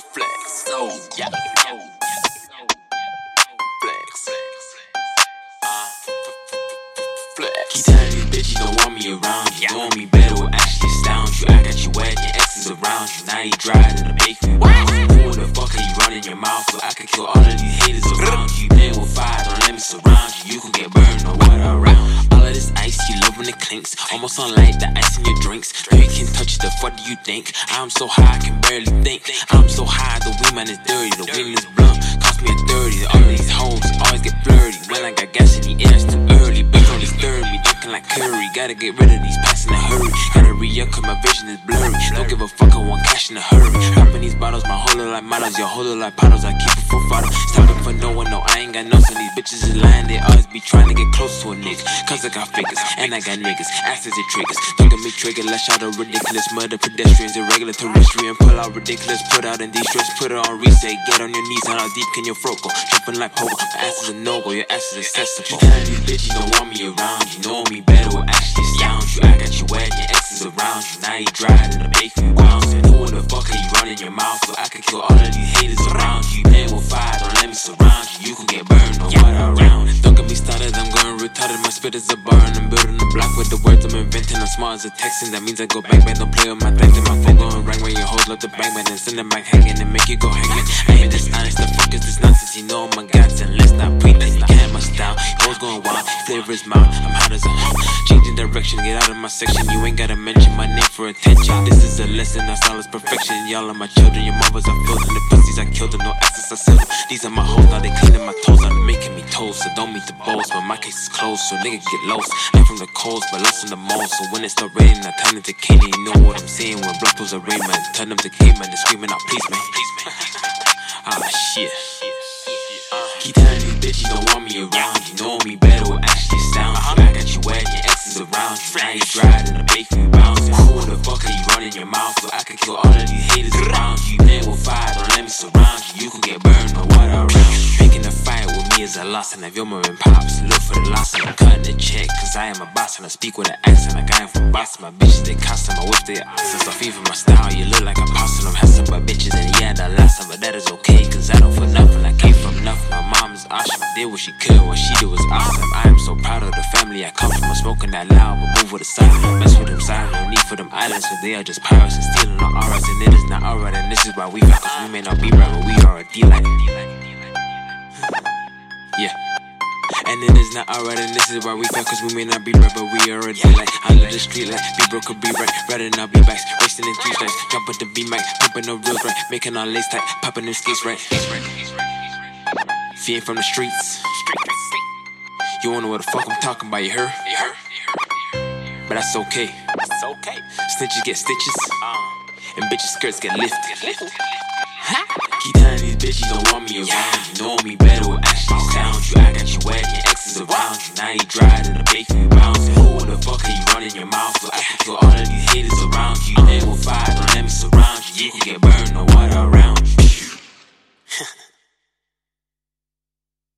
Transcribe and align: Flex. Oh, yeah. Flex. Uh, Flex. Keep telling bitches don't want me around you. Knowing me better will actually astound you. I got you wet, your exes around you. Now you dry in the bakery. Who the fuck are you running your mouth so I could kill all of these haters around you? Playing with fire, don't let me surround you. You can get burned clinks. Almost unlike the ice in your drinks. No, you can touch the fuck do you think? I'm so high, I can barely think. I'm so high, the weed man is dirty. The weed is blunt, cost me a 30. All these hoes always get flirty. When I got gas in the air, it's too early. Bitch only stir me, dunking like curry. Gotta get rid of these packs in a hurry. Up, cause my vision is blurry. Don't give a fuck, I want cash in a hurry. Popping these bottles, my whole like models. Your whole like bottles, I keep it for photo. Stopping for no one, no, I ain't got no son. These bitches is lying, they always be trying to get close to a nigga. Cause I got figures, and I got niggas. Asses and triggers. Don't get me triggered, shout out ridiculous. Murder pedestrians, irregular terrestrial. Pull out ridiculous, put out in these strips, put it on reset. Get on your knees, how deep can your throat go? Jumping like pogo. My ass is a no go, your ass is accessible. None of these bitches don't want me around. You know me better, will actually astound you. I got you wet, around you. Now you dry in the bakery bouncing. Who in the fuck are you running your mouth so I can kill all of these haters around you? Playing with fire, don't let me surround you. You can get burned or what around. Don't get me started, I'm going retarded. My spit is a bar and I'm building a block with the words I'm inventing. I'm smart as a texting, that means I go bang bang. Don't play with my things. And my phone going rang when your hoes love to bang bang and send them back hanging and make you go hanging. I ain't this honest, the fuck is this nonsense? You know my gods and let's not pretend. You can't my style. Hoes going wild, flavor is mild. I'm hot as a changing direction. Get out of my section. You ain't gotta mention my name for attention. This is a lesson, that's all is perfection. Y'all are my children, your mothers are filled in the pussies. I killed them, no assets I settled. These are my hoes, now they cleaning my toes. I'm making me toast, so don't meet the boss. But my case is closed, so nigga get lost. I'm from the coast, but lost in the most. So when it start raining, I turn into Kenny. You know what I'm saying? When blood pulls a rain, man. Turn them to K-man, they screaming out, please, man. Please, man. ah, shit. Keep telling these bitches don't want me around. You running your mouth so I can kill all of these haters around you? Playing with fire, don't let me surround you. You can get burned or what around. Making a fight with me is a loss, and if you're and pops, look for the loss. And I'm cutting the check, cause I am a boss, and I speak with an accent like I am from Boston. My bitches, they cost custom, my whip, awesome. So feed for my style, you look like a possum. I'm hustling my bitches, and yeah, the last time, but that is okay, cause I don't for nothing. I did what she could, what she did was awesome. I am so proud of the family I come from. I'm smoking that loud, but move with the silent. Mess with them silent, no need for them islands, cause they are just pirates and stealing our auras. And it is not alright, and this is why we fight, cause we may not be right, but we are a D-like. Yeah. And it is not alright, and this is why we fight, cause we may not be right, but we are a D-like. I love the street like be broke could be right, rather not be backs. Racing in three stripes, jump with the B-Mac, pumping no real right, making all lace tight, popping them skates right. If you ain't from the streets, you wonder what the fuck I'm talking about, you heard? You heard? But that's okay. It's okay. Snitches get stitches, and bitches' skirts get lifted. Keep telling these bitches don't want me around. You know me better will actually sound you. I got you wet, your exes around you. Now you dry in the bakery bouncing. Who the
Flex. 0.00 0.64
Oh, 0.68 1.08
yeah. 1.16 1.30
Flex. 3.80 4.28
Uh, 5.62 5.88
Flex. 7.36 7.54
Keep 7.70 7.84
telling 7.84 8.28
bitches 8.30 8.58
don't 8.58 8.76
want 8.76 8.94
me 8.94 9.12
around 9.12 9.60
you. 9.60 9.68
Knowing 9.70 9.90
me 9.96 10.06
better 10.06 10.34
will 10.34 10.50
actually 10.52 10.90
astound 10.90 11.40
you. 11.40 11.46
I 11.48 11.62
got 11.62 11.84
you 11.84 11.90
wet, 11.94 12.14
your 12.14 12.34
exes 12.34 12.70
around 12.70 13.08
you. 13.16 13.26
Now 13.26 13.40
you 13.40 13.52
dry 13.52 13.88
in 13.88 13.96
the 13.96 14.14
bakery. 14.20 14.52
Who 15.22 15.32
the 15.32 15.48
fuck 15.54 15.74
are 15.74 15.80
you 15.80 15.94
running 15.96 16.22
your 16.24 16.36
mouth 16.36 16.64
so 16.70 16.78
I 16.82 16.92
could 16.92 17.08
kill 17.08 17.26
all 17.26 17.38
of 17.38 17.58
these 17.58 17.84
haters 17.84 18.04
around 18.20 18.50
you? 18.58 18.68
Playing 18.68 19.00
with 19.00 19.14
fire, 19.16 19.44
don't 19.44 19.60
let 19.60 19.72
me 19.72 19.78
surround 19.78 20.32
you. 20.44 20.54
You 20.54 20.60
can 20.60 20.72
get 20.72 20.90
burned 20.90 21.05
clinks. 23.76 24.12
Almost 24.12 24.38
unlike 24.38 24.78
the 24.78 24.88
ice 24.96 25.18
in 25.18 25.24
your 25.24 25.38
drinks. 25.40 25.72
No, 25.90 25.98
you 25.98 26.08
can 26.08 26.26
touch 26.32 26.58
the 26.58 26.70
fuck 26.80 26.96
do 26.96 27.02
you 27.10 27.16
think? 27.24 27.52
I'm 27.68 27.90
so 27.90 28.06
high, 28.06 28.36
I 28.36 28.38
can 28.38 28.60
barely 28.60 28.92
think. 29.04 29.30
I'm 29.50 29.68
so 29.68 29.84
high, 29.84 30.18
the 30.20 30.30
weed 30.40 30.54
man 30.54 30.68
is 30.68 30.78
dirty. 30.78 31.10
The 31.20 31.26
weed 31.36 31.58
is 31.58 31.66
blunt, 31.76 32.00
cost 32.22 32.42
me 32.42 32.50
a 32.50 32.56
30. 32.68 33.06
All 33.12 33.28
these 33.28 33.50
hoes 33.50 33.84
always 34.04 34.22
get 34.22 34.36
flirty. 34.44 34.78
When 34.90 35.04
I 35.04 35.12
got 35.12 35.32
gas 35.32 35.56
in 35.56 35.76
the 35.76 35.84
air, 35.84 35.94
it's 35.94 36.04
too 36.04 36.20
early. 36.40 36.64
Bitch 36.64 36.88
only 36.92 37.06
stir 37.06 37.40
me, 37.42 37.60
dunking 37.64 37.92
like 37.92 38.08
curry. 38.08 38.48
Gotta 38.54 38.74
get 38.74 38.98
rid 38.98 39.10
of 39.12 39.20
these 39.22 39.38
packs 39.44 39.66
in 39.66 39.72
a 39.72 39.76
hurry. 39.76 40.35
Up, 40.66 40.90
cause 40.90 41.02
my 41.02 41.14
vision 41.22 41.48
is 41.48 41.60
blurry. 41.62 41.94
Don't 42.12 42.28
give 42.28 42.40
a 42.42 42.48
fuck, 42.48 42.74
I 42.74 42.78
want 42.82 43.00
cash 43.06 43.30
in 43.30 43.36
a 43.38 43.40
hurry. 43.40 43.70
Popping 43.94 44.20
these 44.20 44.34
bottles, 44.34 44.64
my 44.64 44.76
whole 44.76 45.06
like 45.06 45.24
models. 45.24 45.56
Your 45.56 45.68
whole 45.68 45.96
like 45.96 46.16
bottles, 46.16 46.44
I 46.44 46.52
keep 46.52 46.68
it 46.68 46.84
for 46.90 47.00
photo. 47.08 47.30
Stopping 47.54 47.82
for 47.82 47.92
no 47.94 48.10
one, 48.12 48.28
no, 48.30 48.42
I 48.44 48.60
ain't 48.60 48.74
got 48.74 48.84
no 48.84 48.98
son. 48.98 49.16
These 49.16 49.32
bitches 49.38 49.62
is 49.62 49.76
lying, 49.76 50.06
they 50.06 50.18
always 50.18 50.46
be 50.48 50.60
trying 50.60 50.88
to 50.88 50.94
get 50.94 51.06
close 51.14 51.40
to 51.42 51.52
a 51.52 51.54
nigga. 51.56 51.80
Cause 52.08 52.26
I 52.26 52.28
got 52.28 52.48
figures, 52.52 52.78
and 52.98 53.14
I 53.14 53.20
got 53.20 53.38
niggas. 53.38 53.70
Asses 53.86 54.12
and 54.12 54.28
triggers. 54.28 54.58
Don't 54.76 54.90
get 54.90 55.00
me 55.00 55.10
triggered, 55.10 55.46
shout 55.60 55.82
out 55.82 55.96
ridiculous. 55.96 56.44
Murder 56.52 56.76
pedestrians, 56.76 57.36
irregular 57.36 57.72
terrestrial. 57.72 58.34
Pull 58.34 58.58
out 58.60 58.74
ridiculous, 58.74 59.22
put 59.32 59.46
out 59.46 59.62
in 59.62 59.70
these 59.70 59.88
strips, 59.88 60.10
put 60.18 60.32
it 60.32 60.36
on 60.36 60.60
reset. 60.60 60.98
Get 61.06 61.20
on 61.22 61.32
your 61.32 61.48
knees, 61.48 61.66
how 61.66 61.88
deep 61.94 62.08
can 62.14 62.26
your 62.26 62.34
throat 62.34 62.60
go? 62.60 62.68
Jumping 62.90 63.16
like 63.16 63.34
pogo. 63.34 63.56
My 63.56 63.86
ass 63.86 64.02
is 64.02 64.08
a 64.10 64.14
no 64.14 64.42
go, 64.42 64.50
your 64.50 64.66
ass 64.68 64.92
is 64.92 65.06
accessible. 65.06 65.56
None 65.62 65.80
of 65.80 65.88
these 65.88 66.04
bitches 66.04 66.34
don't 66.36 66.50
want 66.58 66.68
me 66.68 66.84
around. 66.84 67.24
You 67.32 67.40
know 67.48 67.64
me 67.70 67.80
better, 67.80 68.10
will 68.12 68.28
actually 68.28 68.64
astound 68.76 69.08
you. 69.14 69.20
I 69.22 69.38
got 69.38 69.52
you 69.56 69.66
wet, 69.70 69.95
around 70.46 70.82
you. 70.86 71.00
Now 71.02 71.16
you 71.16 71.30
dry 71.34 71.58
in 71.66 71.82
the 71.82 71.90
bakery 71.90 72.32
bouncing. 72.32 72.84
Who 72.86 73.04
in 73.06 73.14
the 73.14 73.24
fuck 73.26 73.50
are 73.50 73.58
you 73.58 73.68
running 73.74 73.98
your 73.98 74.14
mouth 74.14 74.38
so 74.46 74.54
I 74.58 74.68
can 74.68 74.82
kill 74.82 75.02
all 75.02 75.12
of 75.12 75.30
these 75.34 75.50
haters 75.58 75.82
around 75.90 76.24
you? 76.30 76.42
Playing 76.44 76.70
with 76.74 76.86
fire, 76.86 77.18
don't 77.18 77.34
let 77.34 77.48
me 77.50 77.54
surround 77.54 78.06
you. 78.14 78.30
You 78.30 78.34
can 78.36 78.46
get 78.46 78.62
burned 78.66 78.96
or 79.02 79.10
what 79.10 79.34
around. 79.34 79.90
Don't 80.02 80.14
get 80.14 80.28
me 80.28 80.34
started, 80.34 80.74
I'm 80.76 80.90
going 80.94 81.18
retarded. 81.18 81.58
My 81.62 81.70
spit 81.70 81.94
is 81.94 82.06
a 82.10 82.16
bar 82.16 82.38
and 82.38 82.56
I'm 82.56 82.68
building 82.70 82.94
a 82.94 83.06
block 83.10 83.32
with 83.36 83.50
the 83.50 83.58
words 83.66 83.84
I'm 83.86 83.94
inventing. 83.98 84.38
I'm 84.38 84.46
smart 84.46 84.78
as 84.78 84.84
a 84.86 84.90
texting, 84.90 85.30
that 85.34 85.42
means 85.42 85.60
I 85.60 85.66
go 85.66 85.82
bang 85.82 86.00
bang. 86.06 86.14
Don't 86.14 86.30
play 86.30 86.50
with 86.50 86.62
my 86.62 86.70
things. 86.70 86.94
And 86.96 87.06
my 87.10 87.16
phone 87.24 87.36
going 87.36 87.64
rang 87.66 87.80
when 87.82 87.92
your 87.92 88.06
hoes 88.06 88.28
love 88.28 88.38
to 88.46 88.48
bang 88.48 88.70
bang 88.74 88.86
and 88.86 88.98
send 88.98 89.18
them 89.18 89.28
back 89.28 89.44
hanging 89.44 89.78
and 89.80 89.90
make 89.92 90.08
you 90.08 90.16
go 90.16 90.30
hanging. 90.30 90.66
I 90.88 91.02
ain't 91.02 91.10
this 91.10 91.26
honest, 91.34 91.58
the 91.58 91.66
fuck 91.74 91.92
is 91.92 92.06
this 92.06 92.20
nonsense? 92.20 92.56
You 92.56 92.64
know 92.70 92.88
my 92.94 93.04
gods 93.10 93.40
and 93.40 93.56
let's 93.58 93.72
not 93.72 93.98
pretend. 93.98 94.55
You 95.16 95.36
can't 95.38 95.46
my 95.46 95.46
style. 95.46 95.46
Hoes 95.46 95.58
going 95.58 95.82
wild, 95.82 96.06
flavor 96.26 96.52
is 96.52 96.66
mild. 96.66 96.86
I'm 96.86 97.14
hot 97.14 97.32
as 97.32 97.44
a 97.44 97.52
changing 98.06 98.36
direction. 98.36 98.78
Get 98.82 99.02
out 99.02 99.10
of 99.10 99.16
my 99.16 99.28
section. 99.28 99.68
You 99.70 99.84
ain't 99.84 99.96
gotta 99.96 100.16
mention 100.16 100.56
my 100.56 100.66
name 100.66 100.90
for 100.90 101.08
attention. 101.08 101.64
This 101.64 101.84
is 101.84 102.00
a 102.00 102.06
lesson, 102.06 102.46
that's 102.46 102.68
all 102.68 102.78
is 102.78 102.86
perfection. 102.86 103.36
Y'all 103.48 103.68
are 103.70 103.74
my 103.74 103.86
children, 103.86 104.24
your 104.24 104.34
mothers 104.34 104.66
are 104.68 104.78
filled 104.86 105.02
in 105.02 105.14
the 105.14 105.22
pussies. 105.30 105.58
I 105.58 105.64
killed 105.66 105.92
them, 105.92 106.00
no 106.00 106.12
assets 106.22 106.52
I 106.52 106.56
settled. 106.56 106.88
These 107.08 107.24
are 107.24 107.30
my 107.30 107.44
hoes, 107.44 107.64
now 107.70 107.80
they 107.80 107.90
cleaning 108.00 108.26
my 108.26 108.34
toes. 108.44 108.64
I'm 108.64 108.86
making 108.86 109.14
me 109.14 109.22
toast, 109.30 109.62
so 109.62 109.70
don't 109.74 109.92
meet 109.92 110.06
the 110.06 110.14
boss. 110.14 110.50
But 110.50 110.62
my 110.62 110.76
case 110.76 111.02
is 111.02 111.08
closed, 111.08 111.42
so 111.42 111.56
nigga 111.56 111.80
get 111.80 112.02
lost. 112.04 112.32
I'm 112.54 112.64
from 112.64 112.78
the 112.78 112.88
coast, 112.88 113.26
but 113.30 113.40
lost 113.42 113.64
in 113.64 113.70
the 113.70 113.76
most. 113.76 114.18
So 114.18 114.24
when 114.32 114.44
it 114.44 114.50
start 114.50 114.72
raining, 114.74 115.04
I 115.04 115.12
turn 115.22 115.36
into 115.36 115.52
Kenny. 115.54 115.86
You 115.86 116.04
know 116.04 116.26
what 116.26 116.40
I'm 116.40 116.48
saying? 116.48 116.80
When 116.80 116.94
blood 117.00 117.16
pulls 117.16 117.32
a 117.32 117.40
rain, 117.40 117.60
man. 117.60 117.80
Turn 117.94 118.08
them 118.08 118.18
to 118.18 118.28
K-man, 118.28 118.68
they 118.70 118.76
screaming 118.76 119.10
out, 119.10 119.20
please, 119.28 119.46
man. 119.50 119.60
Please, 119.72 119.92
man. 120.04 120.14
ah, 121.06 121.28
shit. 121.54 121.70
Keep 123.20 123.34
telling 123.34 123.60
these 123.60 123.74
bitches 123.80 124.08
don't 124.08 124.34
want 124.34 124.44
me 124.44 124.62
around. 124.62 124.95
You 131.66 131.72
running 131.72 131.78
your 131.80 131.90
mouth 131.90 132.18
so 132.20 132.28
I 132.32 132.42
can 132.44 132.56
kill 132.56 132.76
all 132.76 132.86
of 132.86 133.08
these 133.08 133.26
haters 133.32 133.54
around 133.66 133.98
you? 134.06 134.18
Playing 134.18 134.50
with 134.50 134.64
fire, 134.64 134.94
don't 134.94 135.08
let 135.08 135.22
me 135.22 135.28
surround 135.28 135.82
you. 135.94 136.04
You 136.04 136.10
can 136.10 136.20
get 136.20 136.42
burned 136.42 136.76
or 136.76 136.86
what 136.94 137.08
around. 137.10 137.32
Making 137.80 138.06
a 138.06 138.10
fight 138.10 138.46
with 138.46 138.66
me 138.76 138.84
is 138.84 138.96
a 138.96 139.04
loss, 139.04 139.34
and 139.34 139.44
if 139.44 139.56
you're 139.56 139.66
and 139.66 139.98
pops, 139.98 140.42
look 140.42 140.60
for 140.62 140.74
the 140.74 140.90
loss. 140.90 141.14
And 141.14 141.24
I'm 141.26 141.34
cutting 141.34 141.62
the 141.62 141.74
check, 141.78 142.08
cause 142.08 142.36
I 142.36 142.46
am 142.46 142.60
a 142.60 142.66
boss, 142.74 142.98
and 142.98 143.06
I 143.06 143.08
speak 143.08 143.38
with 143.38 143.48
an 143.48 143.56
accent 143.64 143.94
like 143.94 144.12
I 144.14 144.22
am 144.22 144.28
from 144.28 144.52
Boston. 144.52 144.82
My 144.82 144.90
bitches, 144.92 145.24
they 145.24 145.34
cost 145.34 145.66
custom, 145.66 145.76
my 145.76 145.84
whip, 145.90 146.26
awesome. 146.26 146.60
So 146.60 146.70
feed 146.70 146.94
for 146.94 147.02
my 147.02 147.14
style, 147.14 147.52
you 147.52 147.64
look 147.66 147.82
like 147.82 147.98
a 147.98 148.06
possum. 148.14 148.48
I'm 148.48 148.54
hustling 148.54 148.90
my 148.90 149.00
bitches, 149.00 149.34
and 149.34 149.50
yeah, 149.60 149.72
the 149.72 149.88
last 149.96 150.20
time, 150.20 150.28
but 150.28 150.40
that 150.40 150.54
is 150.54 150.70
okay, 150.70 151.04
cause 151.04 151.30
I 151.30 151.40
don't 151.40 151.52
for 151.52 151.66
nothing. 151.66 152.04
I 152.04 152.12
did 154.06 154.12
what 154.12 154.20
she 154.20 154.32
could, 154.32 154.60
what 154.62 154.78
she 154.78 154.94
did 154.94 155.08
was 155.10 155.20
awesome. 155.32 155.70
I 155.74 155.88
am 155.88 155.98
so 155.98 156.14
proud 156.14 156.42
of 156.42 156.52
the 156.52 156.62
family 156.74 157.04
I 157.04 157.10
come 157.10 157.30
from. 157.30 157.44
I'm 157.44 157.54
smoking 157.54 157.90
that 157.90 158.08
loud, 158.08 158.38
but 158.38 158.62
move 158.62 158.72
with 158.72 158.82
the 158.82 158.84
silent. 158.84 159.40
Mess 159.40 159.58
with 159.58 159.68
them 159.68 159.80
silent, 159.80 160.12
no 160.12 160.28
need 160.28 160.38
for 160.40 160.56
them 160.56 160.68
islands, 160.72 161.06
cause 161.06 161.18
they 161.22 161.34
are 161.34 161.42
just 161.42 161.60
pirates 161.62 161.96
and 161.96 162.04
stealing 162.04 162.38
our 162.38 162.54
auras. 162.54 162.84
And 162.86 163.02
it 163.02 163.14
is 163.14 163.24
not 163.28 163.42
alright, 163.42 163.74
and 163.74 163.90
this 163.90 164.06
is 164.06 164.14
why 164.16 164.28
we 164.28 164.40
fight, 164.40 164.62
cause 164.62 164.86
we 164.86 164.92
may 164.92 165.02
not 165.02 165.20
be 165.20 165.30
right, 165.30 165.50
but 165.50 165.64
we 165.66 165.74
are 165.82 165.98
a 165.98 166.04
D-like. 166.04 166.46
Yeah. 168.98 169.14
And 170.06 170.22
it 170.22 170.36
is 170.38 170.54
not 170.54 170.68
alright, 170.68 170.98
and 170.98 171.14
this 171.14 171.30
is 171.30 171.44
why 171.44 171.54
we 171.54 171.66
fight, 171.74 171.86
cause 171.86 172.02
we 172.06 172.14
may 172.14 172.24
not 172.24 172.44
be 172.44 172.52
right, 172.52 172.72
but 172.74 172.86
we 172.86 173.10
are 173.10 173.26
a 173.26 173.34
D-like. 173.34 173.70
I 173.84 173.94
love 173.94 174.12
the 174.12 174.18
street 174.18 174.48
like 174.50 174.62
be 174.78 174.84
broke 174.88 175.04
could 175.04 175.20
be 175.20 175.30
right, 175.34 175.50
rather 175.68 175.90
not 175.98 176.12
be 176.12 176.20
backs. 176.22 176.44
Racing 176.62 176.86
in 176.86 176.94
three 177.02 177.12
stripes, 177.14 177.34
jump 177.50 177.66
with 177.66 177.78
the 177.78 177.86
B-Mac, 177.90 178.22
pumping 178.38 178.66
no 178.66 178.76
real 178.76 178.98
right, 179.02 179.16
making 179.30 179.56
all 179.56 179.66
lace 179.66 179.88
tight, 179.88 180.02
popping 180.22 180.44
them 180.44 180.54
skates 180.54 180.84
right. 180.84 181.00
If 183.06 183.10
you 183.10 183.16
ain't 183.18 183.24
from 183.24 183.36
the 183.36 183.42
streets, 183.44 184.02
you 185.62 185.70
wonder 185.70 185.88
what 185.88 186.04
the 186.04 186.10
fuck 186.10 186.28
I'm 186.28 186.40
talking 186.40 186.66
about, 186.68 186.82
you 186.82 186.90
heard? 186.90 187.12
You 187.30 187.36
heard? 187.36 187.54
But 188.88 188.94
that's 188.96 189.14
okay. 189.14 189.54
It's 189.78 190.02
okay. 190.02 190.36
Snitches 190.74 191.04
get 191.04 191.16
stitches, 191.16 191.56
and 192.56 192.64
bitches' 192.64 192.98
skirts 192.98 193.20
get 193.20 193.38
lifted. 193.38 193.60
Keep 195.38 195.54
telling 195.54 195.78
these 195.82 195.94
bitches 195.94 196.28
don't 196.28 196.52
want 196.52 196.68
me 196.68 196.78
around. 196.78 197.38
You 197.38 197.44
know 197.44 197.56
me 197.62 197.76
better 197.76 198.08
will 198.08 198.18
actually 198.18 198.58
sound 198.74 199.08
you. 199.08 199.20
I 199.20 199.32
got 199.34 199.54
you 199.54 199.60
wet, 199.64 199.86
your 199.86 200.02
exes 200.10 200.40
around 200.40 200.74
you. 200.82 200.94
Now 200.96 201.10
you 201.12 201.20
dry 201.20 201.62
in 201.64 201.74
the 201.78 201.84
bakery 201.84 202.26
bouncing. 202.26 202.26
Who 202.26 202.40
the 202.40 202.45